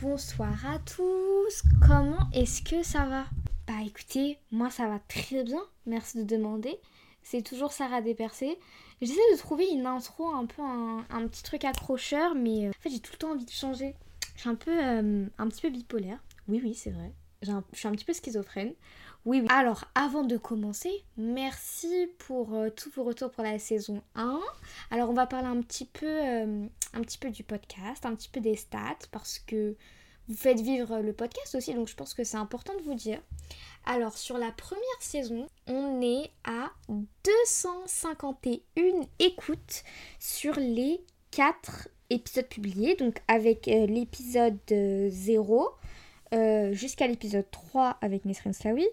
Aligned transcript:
bonsoir 0.00 0.66
à 0.66 0.78
tous. 0.78 1.62
Comment 1.86 2.30
est-ce 2.32 2.62
que 2.62 2.82
ça 2.82 3.04
va? 3.06 3.24
Bah 3.66 3.82
écoutez, 3.84 4.38
moi 4.50 4.70
ça 4.70 4.86
va 4.88 4.98
très 5.00 5.44
bien, 5.44 5.60
merci 5.84 6.18
de 6.18 6.22
demander. 6.22 6.78
C'est 7.22 7.42
toujours 7.42 7.72
Sarah 7.72 8.00
Despercé. 8.00 8.58
J'essaie 9.02 9.32
de 9.32 9.38
trouver 9.38 9.66
une 9.68 9.86
intro, 9.86 10.28
un 10.28 10.46
peu 10.46 10.62
un, 10.62 11.28
petit 11.28 11.42
truc 11.42 11.64
accrocheur, 11.64 12.34
mais 12.34 12.66
euh, 12.66 12.70
en 12.70 12.82
fait 12.82 12.90
j'ai 12.90 13.00
tout 13.00 13.12
le 13.12 13.18
temps 13.18 13.32
envie 13.32 13.44
de 13.44 13.50
changer. 13.50 13.94
Je 14.36 14.40
suis 14.40 14.48
un 14.48 14.54
peu, 14.54 14.70
euh, 14.72 15.26
un 15.36 15.48
petit 15.48 15.62
peu 15.62 15.70
bipolaire. 15.70 16.22
Oui, 16.48 16.60
oui, 16.62 16.74
c'est 16.74 16.90
vrai. 16.90 17.12
Je 17.42 17.50
suis 17.74 17.88
un 17.88 17.92
petit 17.92 18.04
peu 18.04 18.12
schizophrène. 18.12 18.72
Oui. 19.26 19.44
Alors, 19.48 19.84
avant 19.96 20.22
de 20.22 20.36
commencer, 20.36 21.04
merci 21.16 22.08
pour 22.18 22.54
euh, 22.54 22.70
tous 22.70 22.90
vos 22.90 23.02
retours 23.02 23.32
pour 23.32 23.42
la 23.42 23.58
saison 23.58 24.00
1. 24.14 24.38
Alors, 24.92 25.10
on 25.10 25.14
va 25.14 25.26
parler 25.26 25.48
un 25.48 25.60
petit 25.62 25.84
peu, 25.84 26.06
euh, 26.06 26.64
un 26.92 27.00
petit 27.00 27.18
peu 27.18 27.30
du 27.30 27.42
podcast, 27.42 28.06
un 28.06 28.14
petit 28.14 28.28
peu 28.28 28.38
des 28.38 28.54
stats, 28.54 29.08
parce 29.10 29.40
que 29.40 29.74
vous 30.28 30.36
faites 30.36 30.60
vivre 30.60 31.00
le 31.00 31.12
podcast 31.12 31.56
aussi, 31.56 31.74
donc 31.74 31.88
je 31.88 31.96
pense 31.96 32.14
que 32.14 32.22
c'est 32.22 32.36
important 32.36 32.72
de 32.76 32.82
vous 32.82 32.94
dire. 32.94 33.20
Alors, 33.84 34.16
sur 34.16 34.38
la 34.38 34.52
première 34.52 35.00
saison, 35.00 35.48
on 35.66 36.00
est 36.02 36.30
à 36.44 36.70
251 36.88 38.60
écoutes 39.18 39.82
sur 40.20 40.54
les 40.54 41.04
4 41.32 41.88
épisodes 42.10 42.46
publiés, 42.46 42.94
donc 42.94 43.20
avec 43.26 43.66
euh, 43.66 43.86
l'épisode 43.86 44.60
0 44.68 45.68
euh, 46.36 46.72
jusqu'à 46.72 47.06
l'épisode 47.06 47.50
3 47.50 47.96
avec 48.02 48.26
Nesrin 48.26 48.52
Slawi. 48.52 48.86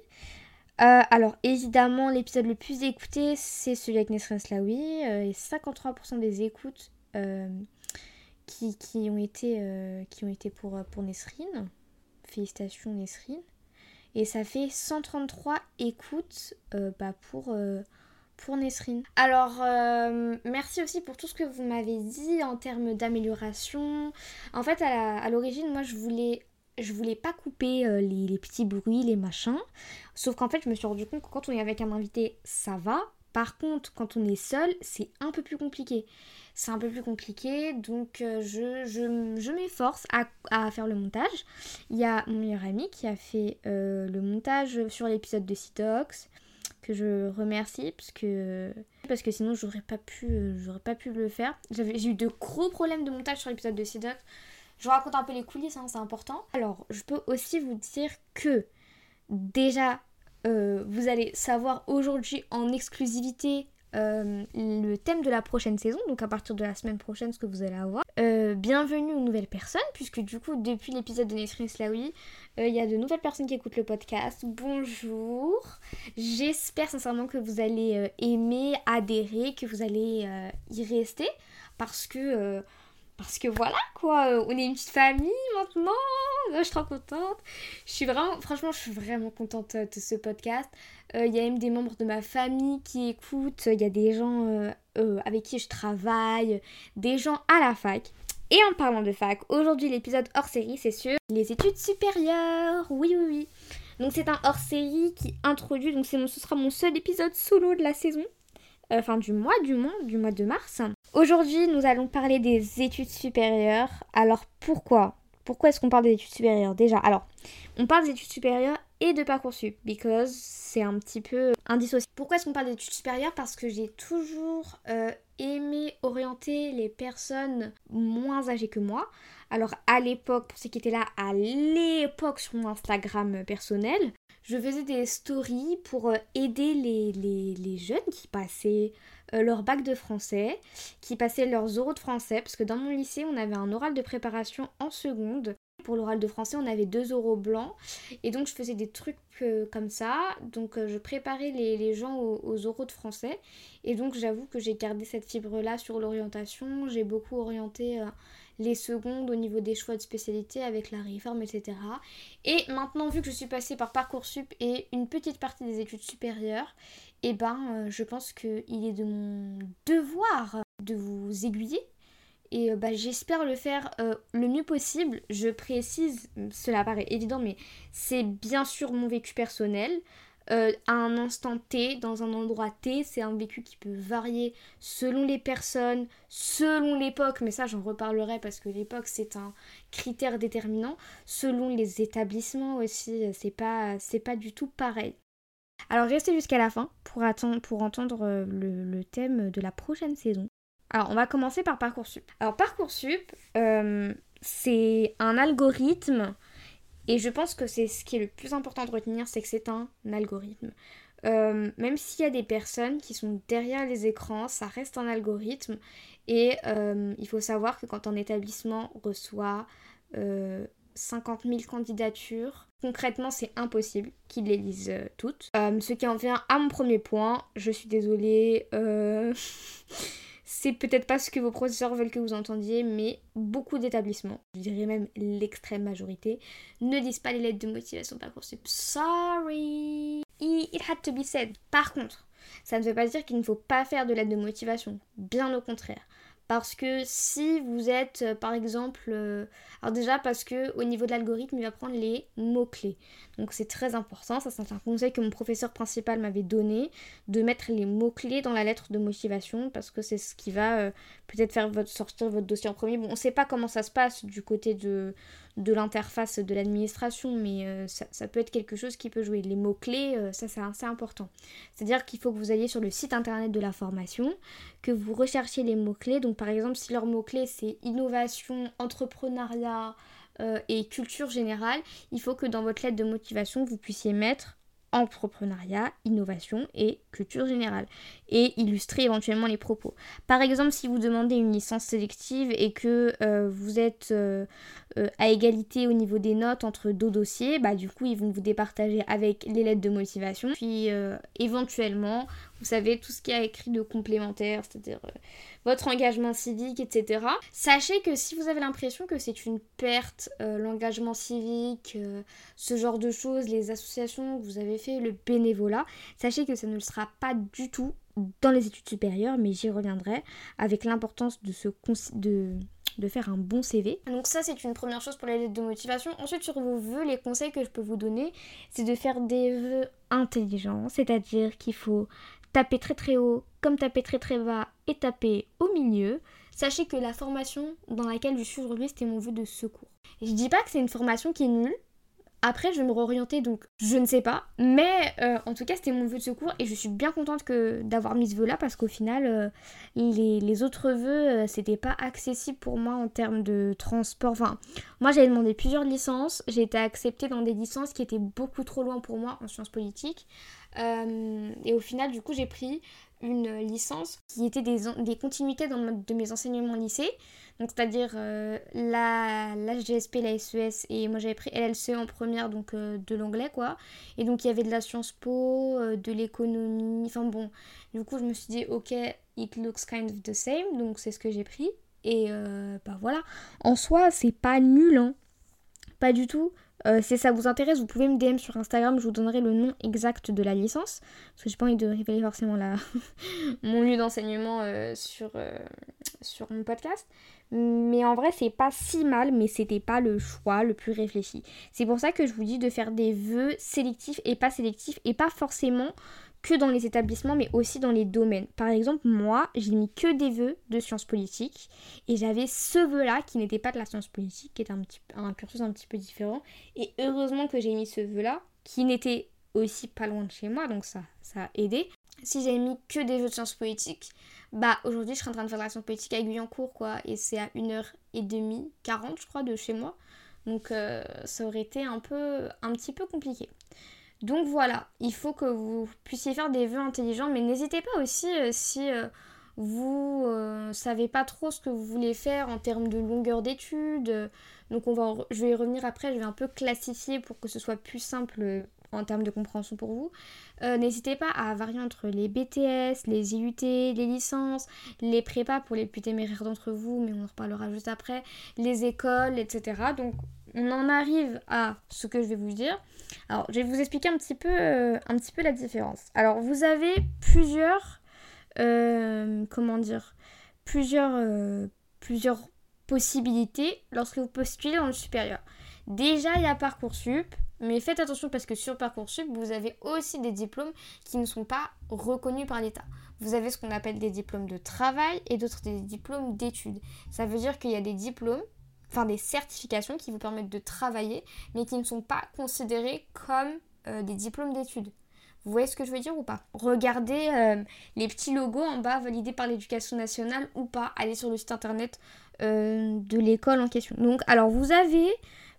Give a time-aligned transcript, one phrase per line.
[0.82, 6.20] Euh, alors évidemment l'épisode le plus écouté c'est celui avec Nesrin Slawi euh, et 53%
[6.20, 6.92] des écoutes
[8.48, 9.62] qui, qui, ont été,
[10.10, 11.70] qui ont été pour, pour Nesrine.
[12.24, 13.42] Félicitations Nesrine.
[14.16, 17.56] Et ça fait 133 écoutes bah, pour,
[18.36, 19.04] pour Nesrine.
[19.16, 19.58] Alors,
[20.44, 24.12] merci aussi pour tout ce que vous m'avez dit en termes d'amélioration.
[24.54, 26.42] En fait, à l'origine, moi, je voulais
[26.78, 29.60] je voulais pas couper euh, les, petits bruits, les machins.
[30.16, 32.38] Sauf qu'en fait, je me suis rendu compte que quand on est avec un invité,
[32.44, 33.02] ça va.
[33.32, 36.06] Par contre, quand on est seul, c'est un peu plus compliqué.
[36.54, 41.46] C'est un peu plus compliqué, donc euh, je, je, m'efforce à, faire le montage.
[41.90, 45.56] Il y a mon meilleur ami qui a fait euh, le montage sur l'épisode de
[45.56, 46.30] Citox,
[46.84, 48.72] que je remercie, parce que,
[49.08, 51.58] parce que sinon j'aurais pas, pu, j'aurais pas pu le faire.
[51.72, 54.24] J'ai eu de gros problèmes de montage sur l'épisode de Citox.
[54.84, 56.44] Je vous raconte un peu les coulisses, hein, c'est important.
[56.52, 58.66] Alors, je peux aussi vous dire que
[59.30, 60.02] déjà,
[60.46, 66.22] euh, vous allez savoir aujourd'hui en exclusivité euh, le thème de la prochaine saison, donc
[66.22, 68.04] à partir de la semaine prochaine, ce que vous allez avoir.
[68.20, 72.14] Euh, bienvenue aux nouvelles personnes, puisque du coup, depuis l'épisode de Nesrine Slaoui,
[72.58, 74.44] il y a de nouvelles personnes qui écoutent le podcast.
[74.44, 75.66] Bonjour,
[76.18, 80.28] j'espère sincèrement que vous allez aimer, adhérer, que vous allez
[80.72, 81.30] y rester,
[81.78, 82.62] parce que
[83.18, 85.92] parce que voilà quoi, euh, on est une petite famille maintenant.
[86.58, 87.38] je suis trop contente.
[87.86, 90.70] Je suis vraiment, franchement, je suis vraiment contente euh, de ce podcast.
[91.16, 93.68] Euh, il y a même des membres de ma famille qui écoutent.
[93.68, 94.74] Il y a des gens
[95.26, 96.62] avec qui je travaille,
[96.96, 98.12] des gens à la fac.
[98.52, 102.86] Et en parlant de fac, aujourd'hui l'épisode hors série, c'est sur les études supérieures.
[102.90, 103.48] Oui, oui, oui.
[104.00, 107.82] Donc c'est un hors série qui introduit, donc ce sera mon seul épisode solo de
[107.82, 108.24] la saison.
[108.90, 110.82] Enfin du mois, du mois, du mois de mars.
[111.14, 113.90] Aujourd'hui, nous allons parler des études supérieures.
[114.14, 115.16] Alors pourquoi?
[115.46, 116.76] Pourquoi est-ce qu'on parle des études supérieures?
[116.76, 117.26] Déjà, alors,
[117.78, 122.12] on parle des études supérieures et de Parcoursup, because c'est un petit peu indissociable.
[122.16, 123.34] Pourquoi est-ce qu'on parle d'études supérieures?
[123.34, 129.10] Parce que j'ai toujours euh, aimé orienter les personnes moins âgées que moi.
[129.50, 134.14] Alors à l'époque, pour ceux qui étaient là, à l'époque sur mon Instagram personnel,
[134.44, 138.92] je faisais des stories pour euh, aider les, les jeunes qui passaient
[139.34, 140.60] euh, leur bac de français,
[141.02, 143.94] qui passaient leurs oraux de français, parce que dans mon lycée, on avait un oral
[143.94, 145.56] de préparation en seconde.
[145.84, 147.74] Pour l'oral de français, on avait deux oraux blancs.
[148.24, 150.18] Et donc, je faisais des trucs euh, comme ça.
[150.42, 153.40] Donc, euh, je préparais les, gens aux, oraux de français.
[153.84, 156.88] Et donc, j'avoue que j'ai gardé cette fibre-là sur l'orientation.
[156.88, 158.02] J'ai beaucoup orienté
[158.60, 161.78] les secondes au niveau des choix de spécialité avec la réforme, etc.
[162.46, 166.02] Et maintenant, vu que je suis passée par Parcoursup et une petite partie des études
[166.02, 166.76] supérieures,
[167.24, 171.80] eh ben, euh, je pense qu'il est de mon devoir de vous aiguiller.
[172.54, 175.22] Et euh, bah, j'espère le faire euh, le mieux possible.
[175.30, 177.58] Je précise, cela paraît évident, mais
[177.92, 179.92] c'est bien sûr mon vécu personnel.
[180.50, 185.26] à un instant T, dans un endroit T, c'est un vécu qui peut varier selon
[185.26, 189.54] les personnes, selon l'époque, mais ça j'en reparlerai parce que l'époque c'est un
[189.92, 195.16] critère déterminant, selon les établissements aussi, c'est pas, pas du tout pareil.
[195.90, 197.24] Alors restez jusqu'à la fin pour,
[197.62, 200.48] pour entendre euh, le, thème de la prochaine saison.
[200.94, 202.32] Alors on va commencer par Parcoursup.
[202.40, 206.36] Alors Parcoursup, euh, c'est un algorithme
[207.08, 209.48] et je pense que c'est ce qui est le plus important de retenir, c'est que
[209.48, 210.72] c'est un algorithme.
[211.26, 215.08] Euh, même s'il y a des personnes qui sont derrière les écrans, ça reste un
[215.08, 215.78] algorithme.
[216.28, 216.56] Et
[217.18, 219.68] il faut savoir que quand un établissement reçoit
[220.96, 222.68] 50 000 candidatures.
[222.82, 225.52] Concrètement, c'est impossible qu'ils les lisent euh, toutes.
[225.56, 227.44] Euh, ce qui en vient à mon premier point.
[227.56, 228.68] Je suis désolée.
[228.74, 229.34] Euh,
[230.46, 234.62] c'est peut-être pas ce que vos professeurs veulent que vous entendiez, mais beaucoup d'établissements, je
[234.62, 236.40] dirais même l'extrême majorité,
[236.82, 238.60] ne lisent pas les lettres de motivation Parcoursup.
[238.66, 240.24] Sorry.
[240.40, 241.58] It had to be said.
[241.72, 242.28] Par contre,
[242.64, 245.00] ça ne veut pas dire qu'il ne faut pas faire de lettres de motivation.
[245.18, 246.02] Bien au contraire.
[246.48, 249.46] Parce que si vous êtes, euh, par exemple, euh,
[249.82, 252.98] alors déjà parce que au niveau de l'algorithme, il va prendre les mots-clés.
[253.38, 256.92] Donc c'est très important, ça c'est un conseil que mon professeur principal m'avait donné,
[257.30, 260.80] de mettre les mots-clés dans la lettre de motivation, parce que c'est ce qui va
[260.80, 260.92] euh,
[261.28, 262.98] peut-être faire sortir votre dossier en premier.
[262.98, 265.16] Bon, on ne sait pas comment ça se passe du côté de,
[265.58, 269.42] de l'interface de l'administration, mais euh, ça, peut être quelque chose qui peut jouer.
[269.42, 271.30] Les mots-clés, euh, ça c'est important.
[271.74, 274.34] C'est-à-dire qu'il faut que vous alliez sur le site internet de la formation,
[274.82, 276.20] que vous recherchiez les mots-clés.
[276.20, 279.96] Donc par exemple, si leur mot-clé c'est innovation, entrepreneuriat
[280.40, 281.80] euh, et culture générale,
[282.12, 284.58] il faut que dans votre lettre de motivation, vous puissiez mettre
[284.94, 287.88] entrepreneuriat, innovation et culture générale
[288.34, 289.94] et illustrer éventuellement les propos.
[290.26, 294.46] Par exemple, si vous demandez une licence sélective et que euh, vous êtes euh,
[294.98, 298.32] euh, à égalité au niveau des notes entre deux dossiers, bah du coup ils vont
[298.32, 300.52] vous départager avec les lettres de motivation.
[300.54, 300.90] Puis
[301.40, 302.28] éventuellement,
[302.60, 305.00] vous savez, tout ce qui a écrit de complémentaire, c'est-à-dire
[305.64, 307.26] votre engagement civique, etc.
[307.52, 311.98] Sachez que si vous avez l'impression que c'est une perte, l'engagement civique,
[312.56, 315.86] ce genre de choses, les associations que vous avez fait, le bénévolat,
[316.18, 317.94] sachez que ça ne le sera pas du tout
[318.42, 320.24] dans les études supérieures, mais j'y reviendrai
[320.58, 321.70] avec l'importance de, se
[322.14, 322.58] de,
[322.98, 324.00] de faire un bon CV.
[324.06, 326.12] Donc ça c'est une première chose pour les lettres de motivation.
[326.20, 328.32] Ensuite sur vos vœux, les conseils que je peux vous donner,
[328.70, 332.08] c'est de faire des vœux intelligents, c'est-à-dire qu'il faut
[332.52, 336.22] taper très très haut comme taper très très bas et taper au milieu.
[336.56, 339.90] Sachez que la formation dans laquelle je suis aujourd'hui, c'était mon vœu de secours.
[340.22, 341.74] Et je dis pas que c'est une formation qui est nulle,
[342.46, 344.44] après, je vais me réorienter, donc je ne sais pas.
[344.60, 347.44] Mais euh, en tout cas, c'était mon vœu de secours et je suis bien contente
[347.44, 349.50] que d'avoir mis ce vœu là parce qu'au final, euh,
[349.96, 354.32] les, autres vœux, euh, c'était pas accessible pour moi en termes de transport.
[354.32, 354.60] Enfin,
[355.00, 356.44] moi j'avais demandé plusieurs licences.
[356.50, 359.70] J'ai été acceptée dans des licences qui étaient beaucoup trop loin pour moi en sciences
[359.70, 360.28] politiques.
[360.76, 362.82] et au final, du coup, j'ai pris
[363.24, 367.10] une licence qui était des, des continuités dans, de mes enseignements lycée.
[367.60, 372.50] Donc c'est-à-dire euh, la, la GSP, la SES et moi j'avais pris LLC en première
[372.50, 373.78] donc euh, de l'anglais quoi.
[374.18, 377.52] Et donc il y avait de la Sciences Po, euh, de l'économie, enfin bon.
[377.94, 378.94] Du coup je me suis dit ok
[379.38, 381.70] it looks kind of the same donc c'est ce que j'ai pris.
[382.06, 382.30] Et
[382.86, 383.22] bah voilà.
[383.62, 385.16] En soi c'est pas nul hein.
[386.00, 386.52] Pas du tout.
[386.86, 389.54] Euh, si ça vous intéresse, vous pouvez me DM sur Instagram, je vous donnerai le
[389.54, 391.02] nom exact de la licence.
[391.34, 392.58] Parce que j'ai pas envie de révéler forcément
[393.64, 395.58] mon lieu d'enseignement euh, sur, euh,
[396.22, 397.08] sur mon podcast.
[397.52, 401.44] Mais en vrai, c'est pas si mal, mais c'était pas le choix le plus réfléchi.
[401.72, 405.00] C'est pour ça que je vous dis de faire des vœux sélectifs et pas sélectifs,
[405.06, 405.90] et pas forcément
[406.44, 408.48] que dans les établissements, mais aussi dans les domaines.
[408.56, 411.70] Par exemple, moi, j'ai mis que des vœux de sciences politiques
[412.08, 415.00] et j'avais ce vœu-là qui n'était pas de la science politique, qui était un, petit,
[415.16, 416.44] un cursus un petit peu différent.
[416.76, 420.68] Et heureusement que j'ai mis ce vœu-là, qui n'était aussi pas loin de chez moi,
[420.68, 421.90] donc ça, ça a aidé.
[422.24, 424.12] Si j'avais mis que des vœux de sciences politiques,
[424.52, 426.98] bah aujourd'hui je serais en train de faire de la science politique à Guyancourt, quoi,
[427.06, 429.96] et c'est à 1h30, 40 je crois, de chez moi.
[430.46, 432.02] Donc euh, ça aurait été un
[432.62, 433.50] un petit peu compliqué.
[434.24, 438.34] Donc voilà, il faut que vous puissiez faire des vœux intelligents, mais n'hésitez pas aussi
[438.34, 439.10] euh, si euh,
[439.58, 444.32] vous euh, savez pas trop ce que vous voulez faire en termes de longueur d'études.
[444.72, 447.50] donc on va, je vais y revenir après, je vais un peu classifier pour que
[447.50, 450.12] ce soit plus simple en termes de compréhension pour vous.
[450.62, 454.68] N'hésitez pas à varier entre les BTS, les IUT, les licences,
[455.02, 458.24] les prépas pour les plus téméraires d'entre vous, mais on en reparlera juste après,
[458.58, 459.82] les écoles, etc.
[459.98, 460.14] Donc
[460.56, 462.80] on en arrive à ce que je vais vous dire.
[463.30, 466.06] Alors, je vais vous expliquer un petit peu, euh, un petit peu la différence.
[466.14, 468.02] Alors, vous avez plusieurs,
[468.60, 470.16] euh, comment dire,
[470.66, 471.68] plusieurs, euh,
[472.00, 472.40] plusieurs
[472.88, 475.40] possibilités lorsque vous postulez dans le supérieur.
[475.88, 480.20] Déjà, il y a Parcoursup, mais faites attention parce que sur Parcoursup, vous avez aussi
[480.20, 480.72] des diplômes
[481.06, 482.84] qui ne sont pas reconnus par l'État.
[483.20, 486.80] Vous avez ce qu'on appelle des diplômes de travail et d'autres des diplômes d'études.
[487.10, 488.42] Ça veut dire qu'il y a des diplômes
[488.94, 491.24] enfin des certifications qui vous permettent de travailler,
[491.56, 493.52] mais qui ne sont pas considérées comme
[493.88, 494.92] euh, des diplômes d'études.
[495.46, 496.44] Vous voyez ce que je veux dire ou pas?
[496.54, 497.64] Regardez euh,
[497.96, 500.94] les petits logos en bas validés par l'éducation nationale ou pas.
[500.96, 502.00] Allez sur le site internet
[502.42, 503.96] euh, de l'école en question.
[504.00, 505.08] Donc, alors vous avez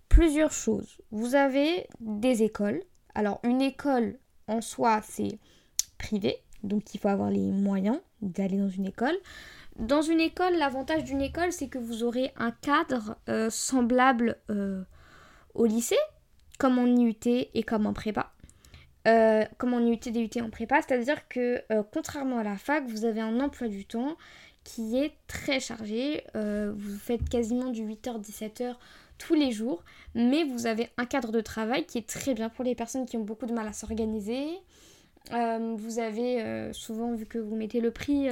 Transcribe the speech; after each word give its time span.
plusieurs 0.09 0.53
choses. 0.53 0.99
Vous 1.11 1.35
avez 1.35 1.87
des 2.01 2.43
écoles. 2.43 2.83
Alors, 3.15 3.41
une 3.43 3.61
école 3.61 4.19
en 4.49 4.61
soi, 4.61 5.01
c'est 5.03 5.39
privé. 5.99 6.39
Donc, 6.63 6.95
il 6.95 7.01
faut 7.01 7.09
avoir 7.09 7.31
les 7.31 7.51
moyens 7.51 7.99
d'aller 8.23 8.59
dans 8.59 8.71
une 8.71 8.87
école. 8.87 9.17
Dans 9.79 10.03
une 10.03 10.21
école, 10.21 10.55
l'avantage 10.55 11.03
d'une 11.03 11.21
école, 11.21 11.51
c'est 11.53 11.69
que 11.69 11.79
vous 11.79 12.05
aurez 12.05 12.33
un 12.37 12.53
cadre 12.53 13.17
euh, 13.29 13.51
semblable 13.51 14.37
euh, 14.49 14.85
au 15.55 15.67
lycée, 15.67 15.99
comme 16.59 16.79
en 16.79 16.87
IUT 16.87 17.27
et 17.27 17.63
comme 17.65 17.87
en 17.87 17.93
prépa. 17.93 18.33
Euh, 19.09 19.45
comme 19.59 19.75
en 19.75 19.81
IUT, 19.81 19.99
DUT 20.13 20.41
en 20.41 20.51
prépa, 20.51 20.81
c'est-à-dire 20.81 21.27
que 21.29 21.63
contrairement 21.93 22.39
à 22.39 22.45
la 22.45 22.57
fac, 22.57 22.87
vous 22.87 23.05
avez 23.05 23.21
un 23.21 23.41
emploi 23.41 23.69
du 23.69 23.85
temps 23.85 24.17
qui 24.63 24.97
est 24.97 25.13
très 25.27 25.61
chargé. 25.61 26.25
vous 26.35 26.97
faites 26.99 27.29
quasiment 27.29 27.71
du 27.71 27.83
8h-17h 27.83 28.77
tous 29.19 29.35
les 29.35 29.51
jours, 29.53 29.85
mais 30.15 30.45
vous 30.45 30.67
avez 30.67 30.89
un 30.97 31.05
cadre 31.05 31.33
de 31.33 31.41
travail 31.41 31.85
qui 31.85 31.99
est 31.99 32.09
très 32.09 32.33
bien 32.33 32.49
pour 32.49 32.65
les 32.65 32.75
personnes 32.75 33.05
qui 33.05 33.17
ont 33.17 33.25
beaucoup 33.25 33.47
de 33.47 33.53
mal 33.53 33.67
à 33.67 33.75
s'organiser. 33.75 34.47
vous 35.31 35.99
avez 35.99 36.73
souvent, 36.73 37.13
vu 37.13 37.27
que 37.27 37.39
vous 37.39 37.57
mettez 37.57 37.81
le 37.81 37.91
prix 37.91 38.31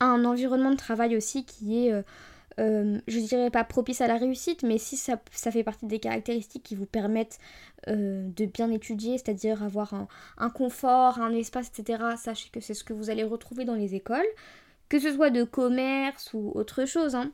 un 0.00 0.24
environnement 0.24 0.70
de 0.70 0.76
travail 0.76 1.16
aussi 1.16 1.44
qui 1.44 1.86
est, 1.86 1.92
euh, 1.92 2.02
euh, 2.60 3.00
je 3.08 3.18
dirais 3.18 3.50
pas 3.50 3.64
propice 3.64 4.00
à 4.00 4.06
la 4.06 4.16
réussite, 4.16 4.62
mais 4.62 4.78
si 4.78 4.96
ça, 4.96 5.18
fait 5.32 5.64
partie 5.64 5.86
des 5.86 5.98
caractéristiques 5.98 6.62
qui 6.62 6.74
vous 6.74 6.86
permettent 6.86 7.38
euh, 7.88 8.28
de 8.28 8.46
bien 8.46 8.70
étudier, 8.70 9.18
c'est-à-dire 9.18 9.62
avoir 9.62 9.94
un, 10.38 10.50
confort, 10.50 11.20
un 11.20 11.32
espace, 11.32 11.70
etc., 11.76 12.02
sachez 12.16 12.50
que 12.50 12.60
c'est 12.60 12.74
ce 12.74 12.84
que 12.84 12.92
vous 12.92 13.10
allez 13.10 13.24
retrouver 13.24 13.64
dans 13.64 13.74
les 13.74 13.94
écoles, 13.94 14.26
que 14.88 14.98
ce 14.98 15.12
soit 15.12 15.30
de 15.30 15.44
commerce 15.44 16.32
ou 16.34 16.52
autre 16.54 16.84
chose. 16.84 17.14
Hein. 17.14 17.32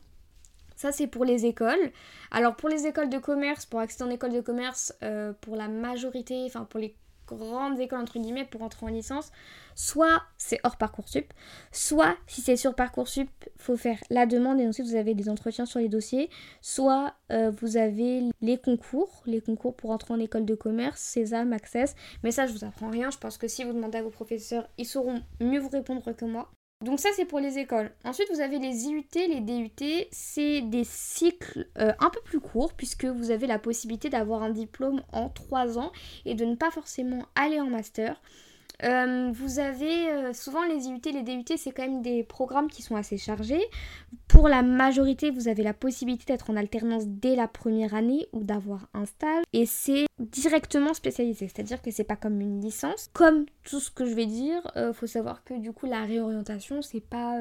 Ça, 0.76 0.92
c'est 0.92 1.06
pour 1.06 1.26
les 1.26 1.44
écoles. 1.44 1.92
Alors, 2.30 2.56
pour 2.56 2.70
les 2.70 2.86
écoles 2.86 3.10
de 3.10 3.18
commerce, 3.18 3.66
pour 3.66 3.80
accéder 3.80 4.04
en 4.04 4.10
école 4.10 4.32
de 4.32 4.40
commerce, 4.40 4.94
pour 5.42 5.56
la 5.56 5.68
majorité, 5.68 6.44
enfin, 6.46 6.64
pour 6.64 6.80
les 6.80 6.94
grandes 7.36 7.78
écoles 7.80 8.00
entre 8.00 8.18
guillemets 8.18 8.44
pour 8.44 8.62
entrer 8.62 8.86
en 8.86 8.88
licence, 8.88 9.30
soit 9.74 10.22
c'est 10.36 10.60
hors 10.64 10.76
Parcoursup, 10.76 11.32
soit 11.72 12.16
si 12.26 12.40
c'est 12.40 12.56
sur 12.56 12.74
Parcoursup, 12.74 13.30
faut 13.56 13.76
faire 13.76 13.98
la 14.10 14.26
demande 14.26 14.60
et 14.60 14.66
ensuite 14.66 14.86
vous 14.86 14.94
avez 14.94 15.14
des 15.14 15.28
entretiens 15.28 15.66
sur 15.66 15.80
les 15.80 15.88
dossiers, 15.88 16.30
soit 16.60 17.14
euh, 17.32 17.50
vous 17.50 17.76
avez 17.76 18.22
les 18.40 18.58
concours, 18.58 19.22
les 19.26 19.40
concours 19.40 19.74
pour 19.74 19.90
entrer 19.90 20.14
en 20.14 20.20
école 20.20 20.44
de 20.44 20.54
commerce, 20.54 21.00
César, 21.00 21.46
Access, 21.52 21.94
mais 22.22 22.30
ça 22.30 22.46
je 22.46 22.52
vous 22.52 22.64
apprends 22.64 22.90
rien, 22.90 23.10
je 23.10 23.18
pense 23.18 23.38
que 23.38 23.48
si 23.48 23.64
vous 23.64 23.72
demandez 23.72 23.98
à 23.98 24.02
vos 24.02 24.10
professeurs, 24.10 24.68
ils 24.78 24.86
sauront 24.86 25.22
mieux 25.40 25.60
vous 25.60 25.68
répondre 25.68 26.12
que 26.12 26.24
moi. 26.24 26.50
Donc 26.82 26.98
ça 26.98 27.10
c'est 27.14 27.26
pour 27.26 27.40
les 27.40 27.58
écoles. 27.58 27.92
Ensuite 28.04 28.30
vous 28.32 28.40
avez 28.40 28.58
les 28.58 28.86
IUT, 28.86 29.04
les 29.14 29.40
DUT, 29.40 30.06
c'est 30.12 30.62
des 30.62 30.84
cycles 30.84 31.68
euh, 31.76 31.92
un 31.98 32.08
peu 32.08 32.20
plus 32.24 32.40
courts 32.40 32.72
puisque 32.72 33.04
vous 33.04 33.30
avez 33.30 33.46
la 33.46 33.58
possibilité 33.58 34.08
d'avoir 34.08 34.42
un 34.42 34.48
diplôme 34.48 35.02
en 35.12 35.28
3 35.28 35.78
ans 35.78 35.92
et 36.24 36.34
de 36.34 36.46
ne 36.46 36.54
pas 36.54 36.70
forcément 36.70 37.26
aller 37.34 37.60
en 37.60 37.68
master. 37.68 38.22
Euh, 38.84 39.30
vous 39.32 39.58
avez 39.58 40.10
euh, 40.10 40.32
souvent 40.32 40.64
les 40.64 40.86
IUT, 40.86 41.00
les 41.04 41.22
DUT, 41.22 41.56
c'est 41.56 41.70
quand 41.70 41.82
même 41.82 42.02
des 42.02 42.24
programmes 42.24 42.68
qui 42.68 42.82
sont 42.82 42.96
assez 42.96 43.18
chargés. 43.18 43.62
Pour 44.28 44.48
la 44.48 44.62
majorité, 44.62 45.30
vous 45.30 45.48
avez 45.48 45.62
la 45.62 45.74
possibilité 45.74 46.32
d'être 46.32 46.50
en 46.50 46.56
alternance 46.56 47.04
dès 47.06 47.36
la 47.36 47.48
première 47.48 47.94
année 47.94 48.26
ou 48.32 48.42
d'avoir 48.44 48.88
un 48.94 49.06
stage. 49.06 49.44
Et 49.52 49.66
c'est 49.66 50.06
directement 50.18 50.94
spécialisé, 50.94 51.48
c'est-à-dire 51.48 51.82
que 51.82 51.90
c'est 51.90 52.04
pas 52.04 52.16
comme 52.16 52.40
une 52.40 52.60
licence. 52.60 53.10
Comme 53.12 53.46
tout 53.64 53.80
ce 53.80 53.90
que 53.90 54.06
je 54.06 54.14
vais 54.14 54.26
dire, 54.26 54.70
euh, 54.76 54.92
faut 54.92 55.06
savoir 55.06 55.44
que 55.44 55.54
du 55.54 55.72
coup 55.72 55.86
la 55.86 56.04
réorientation, 56.04 56.82
c'est 56.82 57.00
pas 57.00 57.38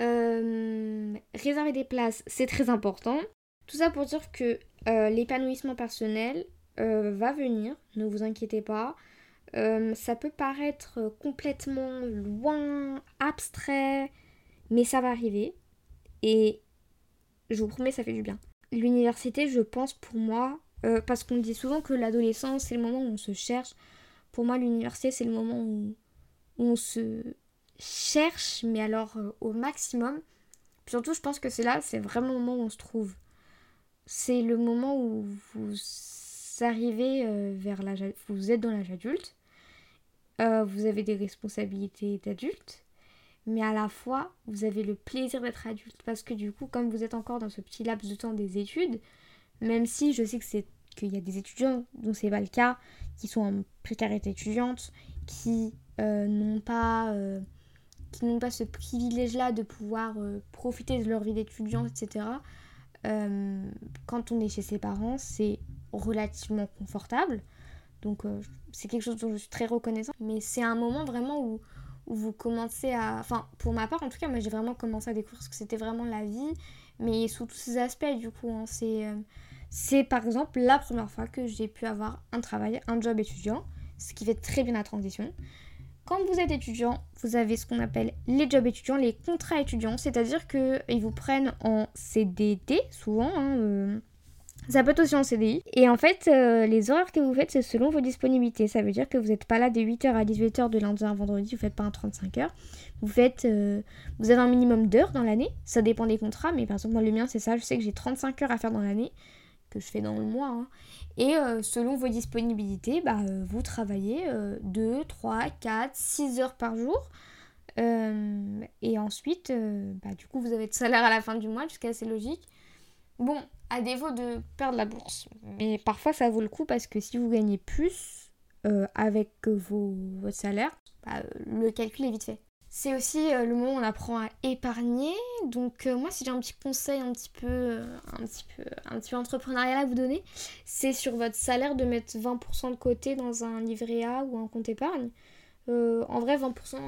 euh, 0.00 1.14
réserver 1.34 1.70
des 1.70 1.84
places, 1.84 2.24
c'est 2.26 2.46
très 2.46 2.68
important. 2.68 3.18
Tout 3.66 3.76
ça 3.76 3.90
pour 3.90 4.04
dire 4.06 4.32
que 4.32 4.58
euh, 4.88 5.10
l'épanouissement 5.10 5.76
personnel 5.76 6.46
euh, 6.80 7.14
va 7.16 7.32
venir, 7.32 7.76
ne 7.94 8.06
vous 8.06 8.24
inquiétez 8.24 8.60
pas. 8.60 8.96
ça 9.52 10.16
peut 10.16 10.30
paraître 10.30 11.14
complètement 11.20 12.00
loin, 12.00 13.02
abstrait, 13.20 14.10
mais 14.70 14.84
ça 14.84 15.00
va 15.00 15.10
arriver. 15.10 15.54
Et 16.22 16.60
je 17.50 17.60
vous 17.62 17.68
promets, 17.68 17.92
ça 17.92 18.04
fait 18.04 18.12
du 18.12 18.22
bien. 18.22 18.38
L'université, 18.72 19.48
je 19.48 19.60
pense 19.60 19.92
pour 19.92 20.16
moi, 20.16 20.60
euh, 20.86 21.00
parce 21.00 21.24
qu'on 21.24 21.38
dit 21.38 21.54
souvent 21.54 21.80
que 21.80 21.92
l'adolescence, 21.92 22.64
c'est 22.64 22.76
le 22.76 22.82
moment 22.82 23.00
où 23.00 23.12
on 23.12 23.16
se 23.16 23.32
cherche. 23.32 23.74
Pour 24.32 24.44
moi, 24.44 24.58
l'université, 24.58 25.10
c'est 25.10 25.24
le 25.24 25.32
moment 25.32 25.60
où, 25.60 25.94
on 26.58 26.76
se 26.76 27.22
cherche, 27.78 28.64
mais 28.64 28.82
alors 28.82 29.16
euh, 29.16 29.34
au 29.40 29.52
maximum. 29.52 30.20
surtout, 30.86 31.14
je 31.14 31.20
pense 31.20 31.40
que 31.40 31.48
c'est 31.48 31.62
là, 31.62 31.80
c'est 31.80 31.98
vraiment 31.98 32.28
le 32.28 32.34
moment 32.34 32.56
où 32.56 32.62
on 32.62 32.68
se 32.68 32.76
trouve. 32.76 33.14
C'est 34.06 34.42
le 34.42 34.56
moment 34.58 34.96
où 34.96 35.26
vous 35.54 35.74
arrivez 36.60 37.24
euh, 37.26 37.54
vers 37.56 37.82
l'âge... 37.82 38.04
Vous 38.28 38.50
êtes 38.50 38.60
dans 38.60 38.70
l'âge 38.70 38.90
adulte. 38.90 39.34
vous 40.38 40.86
avez 40.86 41.02
des 41.02 41.16
responsabilités 41.16 42.20
d'adulte. 42.24 42.84
Mais 43.50 43.62
à 43.62 43.72
la 43.72 43.88
fois, 43.88 44.32
vous 44.46 44.64
avez 44.64 44.84
le 44.84 44.94
plaisir 44.94 45.40
d'être 45.40 45.66
adulte. 45.66 46.00
Parce 46.04 46.22
que 46.22 46.34
du 46.34 46.52
coup, 46.52 46.66
comme 46.66 46.88
vous 46.88 47.02
êtes 47.02 47.14
encore 47.14 47.40
dans 47.40 47.48
ce 47.48 47.60
petit 47.60 47.82
laps 47.82 48.08
de 48.08 48.14
temps 48.14 48.32
des 48.32 48.58
études, 48.58 49.00
même 49.60 49.86
si 49.86 50.12
je 50.12 50.24
sais 50.24 50.38
que 50.38 50.44
c'est 50.44 50.66
qu'il 50.96 51.12
y 51.12 51.16
a 51.16 51.20
des 51.20 51.38
étudiants 51.38 51.84
dont 51.94 52.14
c'est 52.14 52.30
pas 52.30 52.40
le 52.40 52.46
cas, 52.46 52.78
qui 53.16 53.26
sont 53.26 53.40
en 53.40 53.64
précarité 53.82 54.30
étudiante, 54.30 54.92
qui 55.26 55.74
euh, 56.00 56.26
n'ont 56.26 56.60
pas 56.60 57.12
euh, 57.12 57.40
qui 58.12 58.24
n'ont 58.24 58.38
pas 58.38 58.50
ce 58.50 58.64
privilège-là 58.64 59.52
de 59.52 59.62
pouvoir 59.62 60.14
euh, 60.18 60.40
profiter 60.52 61.02
de 61.02 61.08
leur 61.08 61.22
vie 61.22 61.34
d'étudiant, 61.34 61.86
etc. 61.86 62.26
quand 64.06 64.32
on 64.32 64.40
est 64.40 64.48
chez 64.48 64.62
ses 64.62 64.78
parents, 64.78 65.16
c'est 65.18 65.58
relativement 65.92 66.68
confortable. 66.78 67.42
Donc 68.02 68.24
c'est 68.72 68.88
quelque 68.88 69.02
chose 69.02 69.16
dont 69.16 69.32
je 69.32 69.38
suis 69.38 69.48
très 69.48 69.66
reconnaissante. 69.66 70.14
Mais 70.20 70.40
c'est 70.40 70.62
un 70.62 70.74
moment 70.74 71.04
vraiment 71.04 71.42
où, 71.42 71.60
où 72.10 72.14
vous 72.14 72.32
commencez 72.32 72.92
à... 72.92 73.16
Enfin, 73.18 73.46
pour 73.58 73.72
ma 73.72 73.86
part, 73.86 74.02
en 74.02 74.10
tout 74.10 74.18
cas, 74.18 74.28
moi 74.28 74.40
j'ai 74.40 74.50
vraiment 74.50 74.74
commencé 74.74 75.08
à 75.08 75.14
découvrir 75.14 75.42
ce 75.42 75.48
que 75.48 75.54
c'était 75.54 75.78
vraiment 75.78 76.04
la 76.04 76.24
vie, 76.24 76.52
mais 76.98 77.28
sous 77.28 77.46
tous 77.46 77.54
ces 77.56 77.78
aspects, 77.78 78.18
du 78.18 78.30
coup. 78.30 78.50
Hein, 78.50 78.64
c'est 78.66 79.06
c'est 79.70 80.02
par 80.02 80.26
exemple 80.26 80.58
la 80.58 80.80
première 80.80 81.08
fois 81.08 81.28
que 81.28 81.46
j'ai 81.46 81.68
pu 81.68 81.86
avoir 81.86 82.22
un 82.32 82.40
travail, 82.40 82.80
un 82.88 83.00
job 83.00 83.20
étudiant, 83.20 83.64
ce 83.98 84.12
qui 84.14 84.24
fait 84.24 84.34
très 84.34 84.64
bien 84.64 84.74
la 84.74 84.82
transition. 84.82 85.32
Quand 86.04 86.18
vous 86.26 86.40
êtes 86.40 86.50
étudiant, 86.50 87.04
vous 87.22 87.36
avez 87.36 87.56
ce 87.56 87.66
qu'on 87.66 87.78
appelle 87.78 88.12
les 88.26 88.50
jobs 88.50 88.66
étudiants, 88.66 88.96
les 88.96 89.14
contrats 89.14 89.60
étudiants, 89.60 89.96
c'est-à-dire 89.96 90.48
qu'ils 90.48 91.00
vous 91.00 91.12
prennent 91.12 91.54
en 91.62 91.86
CDD 91.94 92.80
souvent. 92.90 93.30
Hein, 93.36 93.56
euh, 93.58 94.00
ça 94.70 94.84
peut 94.84 94.90
être 94.90 95.00
aussi 95.00 95.16
en 95.16 95.24
CDI. 95.24 95.62
Et 95.74 95.88
en 95.88 95.96
fait, 95.96 96.28
euh, 96.28 96.66
les 96.66 96.90
horaires 96.90 97.12
que 97.12 97.20
vous 97.20 97.34
faites, 97.34 97.50
c'est 97.50 97.62
selon 97.62 97.90
vos 97.90 98.00
disponibilités. 98.00 98.68
Ça 98.68 98.82
veut 98.82 98.92
dire 98.92 99.08
que 99.08 99.18
vous 99.18 99.28
n'êtes 99.28 99.44
pas 99.44 99.58
là 99.58 99.70
de 99.70 99.80
8h 99.80 100.14
à 100.14 100.24
18h 100.24 100.70
de 100.70 100.78
lundi 100.78 101.04
à 101.04 101.12
vendredi, 101.12 101.54
vous 101.54 101.60
faites 101.60 101.74
pas 101.74 101.84
un 101.84 101.90
35 101.90 102.38
heures. 102.38 102.54
Vous 103.00 103.08
faites, 103.08 103.44
euh, 103.44 103.82
vous 104.18 104.30
avez 104.30 104.40
un 104.40 104.48
minimum 104.48 104.86
d'heures 104.86 105.10
dans 105.10 105.22
l'année. 105.22 105.50
Ça 105.64 105.82
dépend 105.82 106.06
des 106.06 106.18
contrats, 106.18 106.52
mais 106.52 106.66
par 106.66 106.76
exemple, 106.76 106.94
moi, 106.94 107.02
le 107.02 107.10
mien, 107.10 107.26
c'est 107.26 107.38
ça. 107.38 107.56
Je 107.56 107.62
sais 107.62 107.76
que 107.76 107.82
j'ai 107.82 107.92
35 107.92 108.42
heures 108.42 108.50
à 108.50 108.58
faire 108.58 108.70
dans 108.70 108.80
l'année 108.80 109.12
que 109.70 109.78
je 109.78 109.86
fais 109.86 110.00
dans 110.00 110.14
le 110.18 110.24
mois. 110.24 110.48
Hein. 110.48 110.66
Et 111.16 111.36
euh, 111.36 111.62
selon 111.62 111.96
vos 111.96 112.08
disponibilités, 112.08 113.02
bah, 113.02 113.18
vous 113.46 113.62
travaillez 113.62 114.24
2, 114.62 115.04
3, 115.04 115.44
4, 115.60 115.90
6 115.94 116.40
heures 116.40 116.54
par 116.54 116.76
jour. 116.76 117.08
Et 117.76 118.98
ensuite, 118.98 119.52
bah, 120.02 120.14
du 120.14 120.26
coup, 120.26 120.40
vous 120.40 120.52
avez 120.52 120.66
de 120.66 120.74
salaire 120.74 121.04
à 121.04 121.08
la 121.08 121.22
fin 121.22 121.36
du 121.36 121.48
mois, 121.48 121.68
jusqu'à 121.68 121.88
assez 121.88 122.04
logique. 122.04 122.46
Bon, 123.20 123.40
à 123.68 123.80
défaut 123.80 124.10
de 124.10 124.42
perdre 124.56 124.76
la 124.76 124.86
bourse. 124.86 125.28
Mais 125.42 125.78
parfois, 125.78 126.12
ça 126.12 126.28
vaut 126.28 126.40
le 126.40 126.48
coup 126.48 126.64
parce 126.64 126.86
que 126.88 126.98
si 126.98 127.18
vous 127.18 127.30
gagnez 127.30 127.58
plus 127.58 128.32
avec 128.94 129.30
vos, 129.46 129.94
votre 130.20 130.36
salaire, 130.36 130.70
bah, 131.04 131.22
le 131.46 131.70
calcul 131.70 132.06
est 132.06 132.10
vite 132.10 132.24
fait. 132.24 132.40
C'est 132.72 132.94
aussi 132.94 133.34
euh, 133.34 133.44
le 133.44 133.56
moment 133.56 133.74
où 133.74 133.78
on 133.78 133.82
apprend 133.82 134.20
à 134.20 134.28
épargner. 134.44 135.12
Donc 135.46 135.86
euh, 135.88 135.96
moi 135.96 136.12
si 136.12 136.24
j'ai 136.24 136.30
un 136.30 136.38
petit 136.38 136.54
conseil 136.54 137.00
un 137.00 137.12
petit 137.12 137.28
peu 137.28 137.48
euh, 137.48 137.98
un 138.12 138.24
petit 138.24 138.44
peu 138.56 138.62
un 138.84 139.00
petit 139.00 139.10
peu 139.10 139.16
entrepreneurial 139.16 139.76
à 139.76 139.84
vous 139.84 139.96
donner, 139.96 140.22
c'est 140.64 140.92
sur 140.92 141.16
votre 141.16 141.34
salaire 141.34 141.74
de 141.74 141.84
mettre 141.84 142.16
20% 142.16 142.70
de 142.70 142.76
côté 142.76 143.16
dans 143.16 143.42
un 143.42 143.60
livret 143.60 144.04
A 144.04 144.22
ou 144.22 144.38
un 144.38 144.46
compte 144.46 144.68
épargne. 144.68 145.10
en 145.66 146.20
vrai 146.20 146.36
20% 146.36 146.78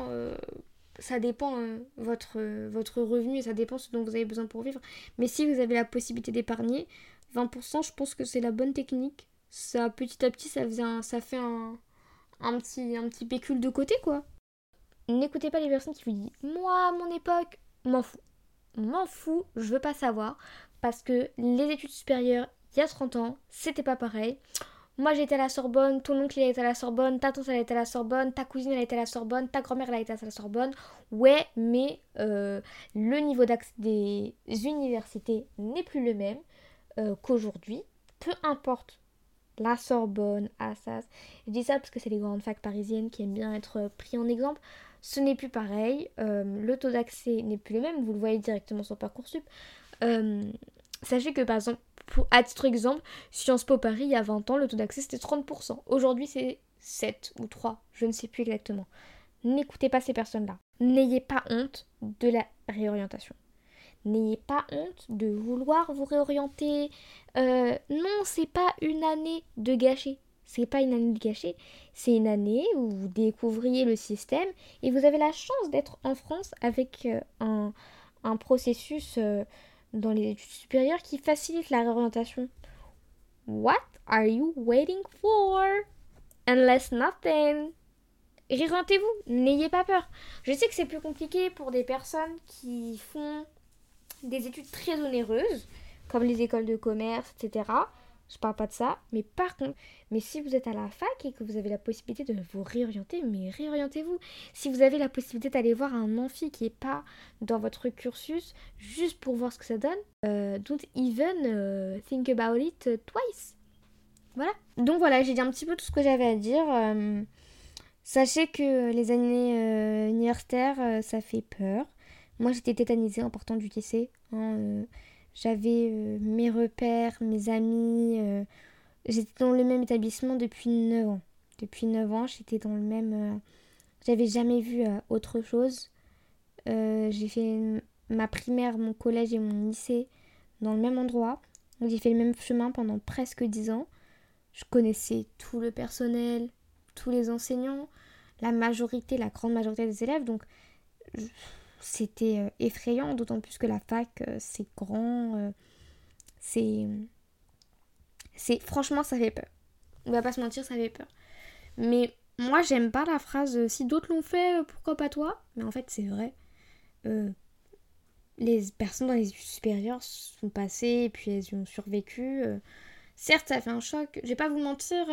ça 0.99 1.19
dépend 1.19 1.57
votre, 1.97 2.41
votre 2.69 3.03
revenu 3.03 3.39
et 3.39 3.43
ça 3.43 3.53
dépend 3.53 3.79
ce 3.79 3.91
dont 3.91 4.03
vous 4.03 4.15
avez 4.15 4.25
besoin 4.25 4.47
pour 4.47 4.63
vivre. 4.63 4.81
Mais 5.19 5.27
si 5.27 5.47
vous 5.47 5.61
avez 5.61 5.75
la 5.75 5.85
possibilité 5.85 6.33
d'épargner, 6.33 6.87
20% 7.35 7.87
je 7.87 7.93
pense 7.93 8.15
que 8.15 8.25
c'est 8.25 8.41
la 8.41 8.53
bonne 8.53 8.73
technique. 8.73 9.29
Ça 9.51 9.91
petit 9.91 10.25
à 10.25 10.31
petit 10.31 10.49
ça, 10.49 10.65
faisait 10.65 10.83
ça 11.03 11.21
fait 11.21 11.37
un, 11.37 11.79
un, 12.41 12.59
petit, 12.59 12.97
un 12.97 13.09
petit 13.09 13.27
pécule 13.27 13.61
de 13.61 13.69
côté 13.69 13.95
quoi. 14.03 14.25
N'écoutez 15.09 15.51
pas 15.51 15.61
les 15.61 15.69
personnes 15.69 15.95
qui 15.95 16.05
vous 16.05 16.13
disent 16.13 16.31
Moi, 16.43 16.89
à 16.89 16.93
mon 16.93 17.15
époque, 17.15 17.59
m'en 17.85 18.03
fous. 18.03 18.21
M'en 18.77 19.07
fous, 19.07 19.45
je 19.57 19.73
veux 19.73 19.81
pas 19.81 19.95
savoir. 19.95 20.39
Parce 20.81 21.03
que 21.03 21.31
les 21.37 21.71
études 21.71 21.91
supérieures, 21.91 22.49
il 22.75 22.79
y 22.79 22.83
a 22.83 22.89
30 22.89 23.17
ans, 23.17 23.39
c'était 23.51 23.83
pas 23.83 23.97
pareil. 23.97 24.39
Moi 24.99 25.15
j'étais 25.15 25.35
à 25.37 25.39
la 25.39 25.49
Sorbonne, 25.49 26.03
ton 26.03 26.21
oncle 26.21 26.39
il 26.39 26.49
été 26.49 26.61
à 26.61 26.65
la 26.65 26.75
Sorbonne, 26.75 27.19
ta 27.19 27.33
tante 27.33 27.49
elle 27.49 27.61
été 27.61 27.75
à 27.75 27.79
la 27.79 27.85
Sorbonne, 27.87 28.33
ta 28.33 28.45
cousine 28.45 28.73
elle 28.73 28.83
été 28.83 28.95
à 28.95 29.01
la 29.01 29.07
Sorbonne, 29.07 29.49
ta 29.49 29.63
grand-mère 29.63 29.89
elle 29.89 29.95
a 29.95 30.01
été 30.01 30.13
à 30.13 30.17
la 30.21 30.31
Sorbonne. 30.31 30.73
Ouais, 31.11 31.47
mais 31.57 32.01
euh, 32.19 32.61
le 32.95 33.19
niveau 33.19 33.45
d'accès 33.45 33.73
des 33.79 34.35
universités 34.49 35.47
n'est 35.59 35.83
plus 35.83 36.05
le 36.05 36.15
même 36.15 36.39
euh, 36.99 37.15
qu'aujourd'hui. 37.23 37.83
Peu 38.21 38.33
importe 38.43 38.99
la 39.59 39.77
Sorbonne, 39.77 40.49
Assas. 40.59 41.05
Je 41.47 41.53
dis 41.53 41.65
ça 41.65 41.79
parce 41.79 41.91
que 41.91 42.01
c'est 42.01 42.11
les 42.11 42.19
grandes 42.19 42.43
facs 42.43 42.61
parisiennes 42.61 43.11
qui 43.11 43.23
aiment 43.23 43.35
bien 43.35 43.55
être 43.55 43.91
pris 43.97 44.17
en 44.19 44.29
exemple 44.29 44.61
ce 45.03 45.21
n'est 45.21 45.35
plus 45.35 45.49
pareil. 45.49 46.09
Euh, 46.21 46.45
le 46.45 46.77
taux 46.79 46.91
d'accès 46.91 47.43
n'est 47.43 47.59
plus 47.59 47.75
le 47.75 47.81
même, 47.83 48.05
vous 48.05 48.13
le 48.13 48.19
voyez 48.19 48.39
directement 48.39 48.85
sur 48.85 48.97
Parcoursup. 48.97 49.43
Euh, 50.03 50.43
sachez 51.03 51.33
que 51.33 51.43
par 51.43 51.57
exemple, 51.57 51.81
pour, 52.07 52.27
à 52.31 52.43
titre 52.43 52.65
exemple, 52.65 53.03
Sciences 53.31 53.65
Po 53.65 53.79
Paris, 53.79 54.05
il 54.05 54.11
y 54.11 54.17
a 54.17 54.23
20 54.23 54.51
ans, 54.51 54.57
le 54.57 54.69
taux 54.69 54.77
d'accès 54.77 55.01
c'était 55.01 55.17
30%. 55.17 55.81
Aujourd'hui 55.87 56.27
c'est 56.27 56.59
7 56.81 57.35
ou 57.41 57.47
3, 57.47 57.83
je 57.93 58.07
ne 58.07 58.13
sais 58.13 58.29
plus 58.29 58.43
exactement. 58.43 58.87
N'écoutez 59.45 59.89
pas 59.89 60.01
ces 60.01 60.13
personnes-là. 60.13 60.59
N'ayez 60.81 61.21
pas 61.21 61.43
honte 61.51 61.87
de 62.01 62.29
la 62.29 62.47
réorientation. 62.69 63.35
N'ayez 64.05 64.37
pas 64.37 64.65
honte 64.73 65.07
de 65.09 65.29
vouloir 65.29 65.93
vous 65.93 66.05
réorienter. 66.05 66.91
Euh, 67.37 67.77
non, 67.91 68.23
c'est 68.25 68.49
pas 68.49 68.75
une 68.81 69.03
année 69.05 69.45
de 69.57 69.75
gâcher 69.75 70.19
c'est 70.53 70.67
pas 70.67 70.83
une 70.83 70.93
année 70.93 71.13
de 71.13 71.19
gâcher, 71.19 71.57
c'est 71.95 72.15
une 72.15 72.27
année 72.27 72.65
où 72.77 72.91
vous 72.91 73.09
découvriez 73.09 73.85
le 73.85 73.97
système 73.97 74.49
et 74.83 74.91
vous 74.91 75.05
avez 75.05 75.17
la 75.17 75.33
chance 75.33 75.71
d'être 75.71 75.99
en 76.05 76.15
France 76.15 76.51
avec 76.61 77.07
euh, 77.07 77.21
un, 77.41 77.73
un 78.23 78.37
processus 78.37 79.17
euh, 79.17 79.45
dans 79.93 80.13
les 80.13 80.31
études 80.31 80.51
supérieures 80.51 81.03
qui 81.03 81.19
facilite 81.19 81.71
la 81.71 81.81
réorientation. 81.81 82.49
What 83.47 83.83
are 84.07 84.27
you 84.27 84.53
waiting 84.57 85.03
for? 85.21 85.67
Unless 86.47 86.93
nothing. 86.93 87.73
Réorientez-vous, 88.51 89.33
n'ayez 89.33 89.69
pas 89.69 89.85
peur. 89.85 90.09
Je 90.43 90.53
sais 90.53 90.69
que 90.69 90.75
c'est 90.75 90.87
plus 90.87 91.01
compliqué 91.01 91.51
pour 91.51 91.71
des 91.71 91.85
personnes 91.85 92.37
qui 92.47 92.99
font 92.99 93.47
des 94.23 94.47
études 94.47 94.71
très 94.71 95.01
onéreuses, 95.01 95.69
comme 96.09 96.25
les 96.25 96.43
écoles 96.43 96.67
de 96.67 96.77
commerce, 96.77 97.33
etc. 97.41 97.65
je 98.33 98.39
parle 98.39 98.57
pas 98.57 98.67
de 98.67 98.73
ça. 98.73 98.99
Mais 99.13 99.23
par 99.23 99.57
contre, 99.57 99.77
mais 100.11 100.21
si 100.21 100.41
vous 100.41 100.55
êtes 100.57 100.67
à 100.67 100.73
la 100.73 100.89
fac 100.89 101.25
et 101.25 101.33
que 101.33 101.45
vous 101.45 101.57
avez 101.57 101.69
la 101.69 101.79
possibilité 101.79 102.25
de 102.25 102.41
vous 102.53 102.63
réorienter, 102.63 103.23
mais 103.23 103.51
réorientez-vous. 103.51 104.19
Si 104.55 104.71
vous 104.71 104.83
avez 104.83 104.99
la 104.99 105.09
possibilité 105.09 105.51
d'aller 105.51 105.75
voir 105.75 105.95
un 105.95 106.17
amphi 106.19 106.51
qui 106.51 106.65
est 106.65 106.71
pas 106.75 107.05
dans 107.43 107.59
votre 107.59 107.89
cursus, 107.91 108.55
juste 108.79 109.21
pour 109.21 109.35
voir 109.37 109.53
ce 109.53 109.59
que 109.59 109.65
ça 109.65 109.77
donne, 109.77 109.91
euh, 110.25 110.59
don't 110.59 110.81
even 110.95 111.37
euh, 111.45 111.99
think 112.09 112.29
about 112.29 112.57
it 112.57 112.89
twice. 113.07 113.55
Voilà. 114.35 114.53
Donc 114.79 114.99
voilà, 114.99 115.23
j'ai 115.23 115.35
dit 115.35 115.41
un 115.41 115.51
petit 115.51 115.67
peu 115.67 115.77
tout 115.77 115.85
ce 115.85 115.93
que 115.93 116.03
j'avais 116.03 116.27
à 116.27 116.37
dire. 116.37 116.65
Euh, 116.71 117.23
sachez 118.03 118.47
que 118.47 118.93
les 118.93 119.11
années 119.11 120.09
universitaires, 120.09 121.03
ça 121.03 121.21
fait 121.21 121.43
peur. 121.43 121.87
Moi, 122.39 122.53
j'étais 122.53 122.75
tétanisée 122.75 123.23
en 123.23 123.29
portant 123.29 123.57
du. 123.57 123.69
Hein, 124.33 124.85
j'avais 125.35 125.91
euh, 125.91 126.19
mes 126.21 126.51
repères, 126.51 127.17
mes 127.21 127.49
amis. 127.49 128.19
Euh, 128.21 128.45
j'étais 129.07 129.33
dans 129.45 129.53
le 129.53 129.65
même 129.65 129.83
établissement 129.83 130.37
depuis 130.37 130.71
9 130.71 131.09
ans. 131.09 131.21
Depuis 131.59 131.87
9 131.87 132.13
ans, 132.13 132.27
j'étais 132.27 132.59
dans 132.59 132.75
le 132.75 132.81
même. 132.81 133.13
Euh, 133.13 133.39
j'avais 134.07 134.27
jamais 134.27 134.61
vu 134.61 134.85
autre 135.09 135.41
chose. 135.43 135.91
j'ai 136.67 137.29
fait 137.29 137.83
ma 138.11 138.27
primaire, 138.29 138.77
mon 138.77 138.93
collège 138.95 139.33
et 139.33 139.39
mon 139.39 139.69
lycée 139.69 140.09
dans 140.61 140.75
le 140.75 140.81
même 140.81 140.99
endroit. 140.99 141.41
J'ai 141.81 141.99
fait 141.99 142.11
le 142.11 142.19
même 142.19 142.35
chemin 142.35 142.73
pendant 142.73 142.99
presque 142.99 143.45
10 143.45 143.71
ans. 143.71 143.87
Je 144.53 144.65
connaissais 144.69 145.27
tout 145.39 145.61
le 145.61 145.71
personnel, 145.71 146.51
tous 146.95 147.11
les 147.11 147.31
enseignants, 147.31 147.89
la 148.41 148.53
majorité, 148.53 149.17
la 149.17 149.29
grande 149.29 149.53
majorité 149.53 149.87
des 149.87 150.03
élèves. 150.03 150.25
Donc, 150.25 150.43
c'était 151.85 152.39
euh, 152.39 152.51
effrayant, 152.59 153.15
d'autant 153.15 153.41
plus 153.41 153.59
que 153.59 153.67
la 153.67 153.81
fac, 153.81 154.23
euh, 154.29 154.37
c'est 154.39 154.67
grand, 154.77 155.37
euh, 155.37 155.51
c'est... 156.41 156.87
c'est... 158.35 158.61
Franchement, 158.61 159.03
ça 159.03 159.19
fait 159.19 159.31
peur. 159.31 159.49
On 160.07 160.13
va 160.13 160.23
pas 160.23 160.33
se 160.33 160.41
mentir, 160.41 160.65
ça 160.65 160.75
fait 160.75 160.91
peur. 160.91 161.07
Mais 161.77 162.15
moi, 162.39 162.63
j'aime 162.63 162.91
pas 162.91 163.05
la 163.05 163.19
phrase 163.19 163.67
si 163.69 163.85
d'autres 163.85 164.13
l'ont 164.13 164.23
fait, 164.23 164.65
pourquoi 164.67 164.97
pas 164.97 165.09
toi? 165.09 165.43
Mais 165.57 165.65
en 165.65 165.71
fait, 165.71 165.87
c'est 165.89 166.03
vrai. 166.03 166.35
les 168.39 168.65
personnes 168.79 169.09
dans 169.09 169.15
les 169.15 169.29
études 169.29 169.41
supérieures 169.43 170.03
sont 170.03 170.49
passées 170.49 171.05
et 171.05 171.11
puis 171.11 171.31
elles 171.31 171.45
y 171.45 171.55
ont 171.55 171.67
survécu. 171.67 172.45
certes, 173.17 173.49
ça 173.49 173.61
fait 173.61 173.71
un 173.71 173.81
choc. 173.81 174.21
Je 174.23 174.29
vais 174.29 174.37
pas 174.37 174.49
vous 174.49 174.59
mentir, 174.59 175.07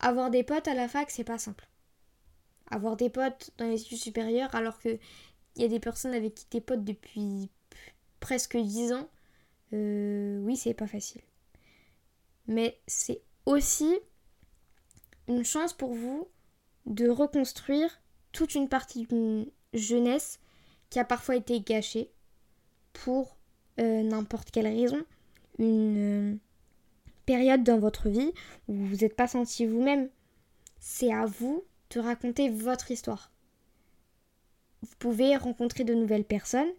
avoir 0.00 0.30
des 0.30 0.44
potes 0.44 0.68
à 0.68 0.74
la 0.74 0.88
fac, 0.88 1.10
c'est 1.10 1.24
pas 1.24 1.38
simple. 1.38 1.66
Avoir 2.70 2.96
des 2.96 3.10
potes 3.10 3.50
dans 3.58 3.66
les 3.66 3.80
études 3.80 3.98
supérieures 3.98 4.54
alors 4.54 4.78
que 4.78 4.98
il 5.58 5.62
y 5.62 5.64
a 5.64 5.68
des 5.68 5.80
personnes 5.80 6.14
avec 6.14 6.34
qui 6.34 6.46
t'es 6.46 6.60
potes 6.60 6.84
depuis 6.84 7.50
presque 8.20 8.56
10 8.56 8.92
ans, 8.92 9.08
euh, 9.72 10.38
oui, 10.42 10.56
c'est 10.56 10.72
pas 10.72 10.86
facile. 10.86 11.20
Mais 12.46 12.78
c'est 12.86 13.20
aussi 13.44 13.98
une 15.26 15.44
chance 15.44 15.72
pour 15.72 15.92
vous 15.92 16.28
de 16.86 17.08
reconstruire 17.08 18.00
toute 18.32 18.54
une 18.54 18.68
partie 18.68 19.04
d'une 19.06 19.46
jeunesse 19.74 20.38
qui 20.90 21.00
a 21.00 21.04
parfois 21.04 21.36
été 21.36 21.60
gâchée 21.60 22.10
pour 22.92 23.36
euh, 23.80 24.02
n'importe 24.02 24.50
quelle 24.50 24.68
raison. 24.68 25.04
Une 25.58 26.32
euh, 26.32 26.36
période 27.26 27.64
dans 27.64 27.78
votre 27.78 28.08
vie 28.08 28.32
où 28.68 28.74
vous 28.74 28.96
n'êtes 28.96 29.16
pas 29.16 29.28
senti 29.28 29.66
vous-même. 29.66 30.08
C'est 30.78 31.12
à 31.12 31.26
vous 31.26 31.64
de 31.90 32.00
raconter 32.00 32.48
votre 32.48 32.90
histoire 32.92 33.32
vous 34.82 34.94
pouvez 34.98 35.36
rencontrer 35.36 35.84
de 35.84 35.94
nouvelles 35.94 36.24
personnes 36.24 36.72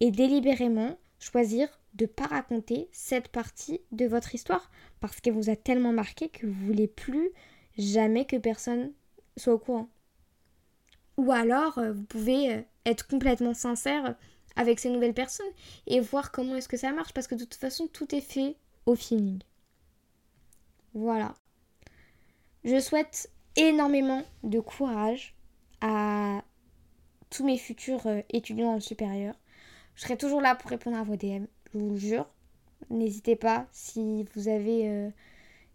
et 0.00 0.10
délibérément 0.10 0.96
choisir 1.18 1.68
de 1.94 2.04
ne 2.04 2.08
pas 2.08 2.26
raconter 2.26 2.88
cette 2.92 3.28
partie 3.28 3.80
de 3.92 4.06
votre 4.06 4.34
histoire 4.34 4.70
parce 5.00 5.20
qu'elle 5.20 5.34
vous 5.34 5.50
a 5.50 5.56
tellement 5.56 5.92
marqué 5.92 6.28
que 6.28 6.46
vous 6.46 6.66
voulez 6.66 6.88
plus 6.88 7.30
jamais 7.78 8.24
que 8.24 8.36
personne 8.36 8.92
soit 9.36 9.54
au 9.54 9.58
courant. 9.58 9.88
Ou 11.16 11.30
alors, 11.30 11.78
euh, 11.78 11.92
vous 11.92 12.04
pouvez 12.04 12.54
euh, 12.54 12.62
être 12.84 13.06
complètement 13.06 13.54
sincère 13.54 14.16
avec 14.56 14.80
ces 14.80 14.90
nouvelles 14.90 15.14
personnes 15.14 15.46
et 15.86 16.00
voir 16.00 16.32
comment 16.32 16.56
est-ce 16.56 16.68
que 16.68 16.76
ça 16.76 16.92
marche 16.92 17.12
parce 17.12 17.26
que 17.26 17.34
de 17.34 17.44
toute 17.44 17.54
façon, 17.54 17.86
tout 17.86 18.14
est 18.14 18.20
fait 18.20 18.56
au 18.86 18.94
feeling. 18.94 19.40
Voilà. 20.94 21.34
Je 22.64 22.80
souhaite 22.80 23.30
énormément 23.56 24.22
de 24.42 24.60
courage 24.60 25.33
tous 27.34 27.44
mes 27.44 27.58
futurs 27.58 28.06
euh, 28.06 28.20
étudiants 28.30 28.74
le 28.74 28.80
supérieur. 28.80 29.34
Je 29.96 30.02
serai 30.02 30.16
toujours 30.16 30.40
là 30.40 30.54
pour 30.54 30.70
répondre 30.70 30.96
à 30.96 31.02
vos 31.02 31.16
DM, 31.16 31.46
je 31.72 31.78
vous 31.78 31.96
jure. 31.96 32.26
N'hésitez 32.90 33.34
pas 33.34 33.66
si 33.72 34.24
vous 34.34 34.48
avez 34.48 34.88
euh, 34.88 35.10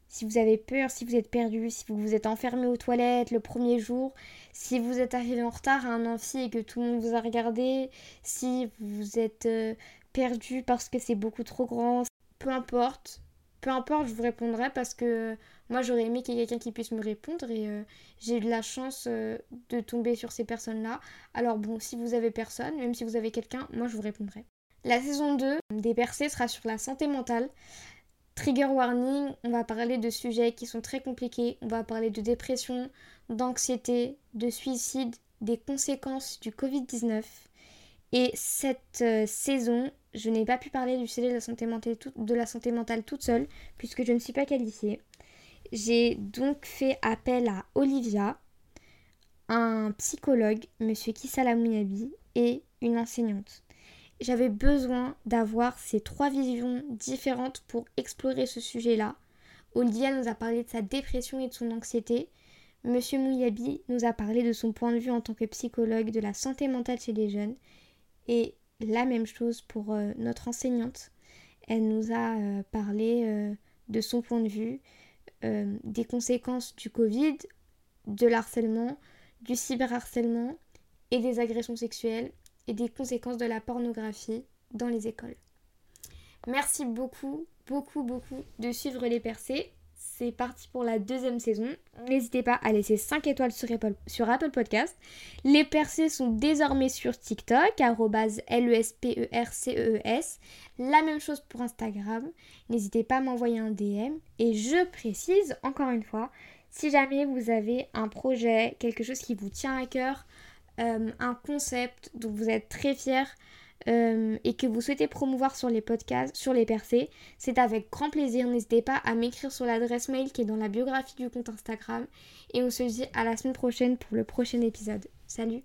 si 0.08 0.26
vous 0.26 0.38
avez 0.38 0.58
peur, 0.58 0.90
si 0.90 1.06
vous 1.06 1.16
êtes 1.16 1.30
perdu, 1.30 1.70
si 1.70 1.86
vous 1.88 1.98
vous 1.98 2.16
êtes 2.16 2.26
enfermé 2.26 2.66
aux 2.66 2.78
toilettes 2.78 3.32
le 3.32 3.40
premier 3.40 3.80
jour, 3.80 4.14
si 4.54 4.80
vous 4.80 5.00
êtes 5.00 5.14
arrivé 5.14 5.44
en 5.44 5.50
retard 5.50 5.86
à 5.86 5.90
un 5.90 6.06
amphi 6.06 6.40
et 6.40 6.50
que 6.50 6.60
tout 6.60 6.82
le 6.82 6.88
monde 6.88 7.02
vous 7.02 7.16
a 7.16 7.22
regardé, 7.22 7.90
si 8.24 8.70
vous 8.80 9.20
êtes 9.20 9.46
euh, 9.46 9.76
perdu 10.14 10.64
parce 10.64 10.88
que 10.88 10.98
c'est 10.98 11.16
beaucoup 11.16 11.44
trop 11.44 11.66
grand, 11.66 12.04
peu 12.40 12.50
importe, 12.50 13.22
peu 13.62 13.70
importe, 13.70 14.08
je 14.08 14.14
vous 14.14 14.24
répondrai 14.24 14.70
parce 14.70 14.94
que 14.94 15.38
moi 15.70 15.82
j'aurais 15.82 16.06
aimé 16.06 16.24
qu'il 16.24 16.36
y 16.36 16.42
ait 16.42 16.48
quelqu'un 16.48 16.60
qui 16.62 16.72
puisse 16.72 16.92
me 16.92 17.02
répondre 17.02 17.50
et 17.50 17.68
euh, 17.68 17.84
j'ai 18.20 18.38
eu 18.38 18.40
de 18.40 18.50
la 18.50 18.62
chance 18.62 19.06
euh, 19.08 19.38
de 19.70 19.80
tomber 19.80 20.16
sur 20.16 20.32
ces 20.32 20.44
personnes-là. 20.44 21.00
Alors 21.34 21.58
bon, 21.58 21.80
si 21.80 21.96
vous 21.96 22.14
avez 22.14 22.32
personne, 22.32 22.76
même 22.78 22.94
si 22.94 23.04
vous 23.04 23.16
avez 23.16 23.32
quelqu'un, 23.32 23.68
moi 23.74 23.88
je 23.88 23.96
vous 23.96 24.02
répondrai. 24.02 24.46
La 24.84 25.02
saison 25.02 25.36
2 25.36 25.60
des 25.74 25.94
percées 25.94 26.30
sera 26.30 26.48
sur 26.48 26.68
la 26.68 26.78
santé 26.78 27.08
mentale. 27.08 27.50
Trigger 28.36 28.66
warning, 28.68 29.34
on 29.44 29.50
va 29.50 29.64
parler 29.66 29.98
de 29.98 30.10
sujets 30.10 30.54
qui 30.54 30.66
sont 30.66 30.82
très 30.82 31.02
compliqués. 31.02 31.58
On 31.62 31.68
va 31.68 31.84
parler 31.84 32.10
de 32.10 32.22
dépression, 32.22 32.90
d'anxiété, 33.30 34.18
de 34.34 34.50
suicide, 34.50 35.16
des 35.42 35.58
conséquences 35.58 36.40
du 36.40 36.52
Covid-19. 36.52 37.24
Et 38.12 38.32
cette 38.34 39.02
euh, 39.02 39.26
saison, 39.28 39.92
je 40.14 40.30
n'ai 40.30 40.46
pas 40.46 40.58
pu 40.58 40.70
parler 40.70 40.98
du 40.98 41.08
sujet 41.08 41.30
de 41.30 41.34
la 41.34 41.42
santé 41.42 41.66
mentale, 41.66 41.98
de 42.16 42.34
la 42.34 42.46
santé 42.46 42.72
mentale 42.72 43.04
toute 43.04 43.24
seule, 43.24 43.48
puisque 43.78 44.04
je 44.04 44.14
ne 44.14 44.20
suis 44.20 44.34
pas 44.34 44.46
qualifiée. 44.46 45.02
J'ai 45.72 46.16
donc 46.16 46.66
fait 46.66 46.98
appel 47.02 47.48
à 47.48 47.66
Olivia, 47.76 48.40
un 49.48 49.92
psychologue, 49.98 50.66
monsieur 50.80 51.14
Kisala 51.14 51.56
et 52.36 52.64
une 52.82 52.98
enseignante. 52.98 53.64
J'avais 54.20 54.50
besoin 54.50 55.16
d'avoir 55.26 55.78
ces 55.80 56.02
trois 56.02 56.30
visions 56.30 56.84
différentes 56.90 57.62
pour 57.68 57.86
explorer 57.98 58.46
ce 58.46 58.60
sujet-là. 58.60 59.16
Olivia 59.76 60.12
nous 60.14 60.28
a 60.28 60.36
parlé 60.36 60.64
de 60.64 60.70
sa 60.70 60.82
dépression 60.82 61.40
et 61.40 61.48
de 61.48 61.54
son 61.54 61.72
anxiété. 61.72 62.30
Monsieur 62.84 63.20
Mouyabi 63.20 63.82
nous 63.88 64.06
a 64.06 64.14
parlé 64.14 64.44
de 64.44 64.54
son 64.54 64.74
point 64.74 64.92
de 64.92 65.00
vue 65.00 65.12
en 65.12 65.22
tant 65.22 65.34
que 65.34 65.46
psychologue 65.46 66.12
de 66.12 66.20
la 66.20 66.34
santé 66.34 66.68
mentale 66.68 67.00
chez 67.00 67.14
les 67.14 67.30
jeunes. 67.30 67.56
Et 68.28 68.56
la 68.80 69.06
même 69.06 69.26
chose 69.26 69.62
pour 69.62 69.94
euh, 69.94 70.12
notre 70.18 70.48
enseignante. 70.48 71.12
Elle 71.68 71.88
nous 71.88 72.12
a 72.12 72.38
euh, 72.38 72.64
parlé 72.72 73.24
euh, 73.26 73.54
de 73.90 74.02
son 74.02 74.22
point 74.22 74.40
de 74.42 74.48
vue, 74.48 74.82
des 75.42 76.06
conséquences 76.06 76.76
du 76.76 76.90
Covid, 76.90 77.38
de 78.08 78.28
l'harcèlement, 78.28 79.00
du 79.42 79.56
cyberharcèlement 79.56 80.58
et 81.12 81.20
des 81.20 81.40
agressions 81.40 81.76
sexuelles 81.76 82.32
et 82.68 82.74
des 82.74 82.90
conséquences 82.90 83.38
de 83.38 83.46
la 83.46 83.62
pornographie 83.62 84.46
dans 84.72 84.88
les 84.88 85.08
écoles. 85.08 85.36
Merci 86.48 86.86
beaucoup, 86.86 87.48
beaucoup, 87.68 88.04
beaucoup 88.04 88.44
de 88.60 88.72
suivre 88.72 89.08
les 89.08 89.20
percées 89.20 89.72
c'est 90.20 90.32
parti 90.34 90.68
pour 90.68 90.84
la 90.84 91.00
deuxième 91.00 91.40
saison. 91.40 91.70
N'hésitez 92.10 92.44
pas 92.44 92.56
à 92.56 92.74
laisser 92.74 92.98
5 92.98 93.26
étoiles 93.28 93.54
sur 93.54 93.72
Apple, 93.72 93.94
sur 94.06 94.28
Podcast. 94.52 94.98
Les 95.46 95.64
percées 95.64 96.10
sont 96.10 96.28
désormais 96.28 96.90
sur 96.90 97.18
TikTok, 97.18 97.80
L-E-S-P-E-R-C-E-E-S. 98.48 100.40
E 100.78 100.84
e 100.84 100.90
la 100.92 101.02
même 101.04 101.22
chose 101.22 101.40
pour 101.48 101.62
Instagram. 101.62 102.30
N'hésitez 102.70 103.06
pas 103.06 103.18
à 103.18 103.22
m'envoyer 103.22 103.60
un 103.60 103.72
DM. 103.72 104.18
Et 104.40 104.56
je 104.56 104.84
précise 104.88 105.56
encore 105.64 105.90
une 105.90 106.04
fois, 106.04 106.32
si 106.70 106.92
jamais 106.92 107.24
vous 107.24 107.50
avez 107.50 107.88
un 107.94 108.10
projet, 108.10 108.76
quelque 108.80 109.06
chose 109.06 109.20
qui 109.20 109.36
vous 109.36 109.50
tient 109.50 109.78
à 109.78 109.86
cœur, 109.86 110.26
euh, 110.82 111.12
un 111.20 111.36
concept 111.46 112.12
dont 112.14 112.32
vous 112.32 112.50
êtes 112.50 112.68
très 112.68 112.94
fier, 112.94 113.26
euh, 113.88 114.38
et 114.44 114.56
que 114.56 114.68
vous 114.68 114.82
souhaitez 114.82 115.08
promouvoir 115.08 115.56
sur 115.56 115.70
les 115.70 115.82
podcasts, 115.82 116.36
sur 116.36 116.54
les 116.54 116.66
percées, 116.66 117.10
c'est 117.38 117.58
avec 117.58 117.90
grand 117.90 118.10
plaisir. 118.10 118.48
N'hésitez 118.48 118.82
pas 118.82 118.98
à 118.98 119.16
m'écrire 119.16 119.52
sur 119.52 119.66
l'adresse 119.66 120.10
mail 120.10 120.32
qui 120.32 120.42
est 120.42 120.46
dans 120.46 120.56
la 120.56 120.68
biographie 120.68 121.16
du 121.16 121.30
compte 121.30 121.50
Instagram. 121.50 122.06
Et 122.54 122.64
on 122.64 122.70
se 122.70 122.84
dit 122.84 123.06
à 123.14 123.24
la 123.24 123.38
semaine 123.38 123.54
prochaine 123.54 123.98
pour 123.98 124.18
le 124.18 124.24
prochain 124.24 124.62
épisode. 124.62 125.08
Salut 125.28 125.64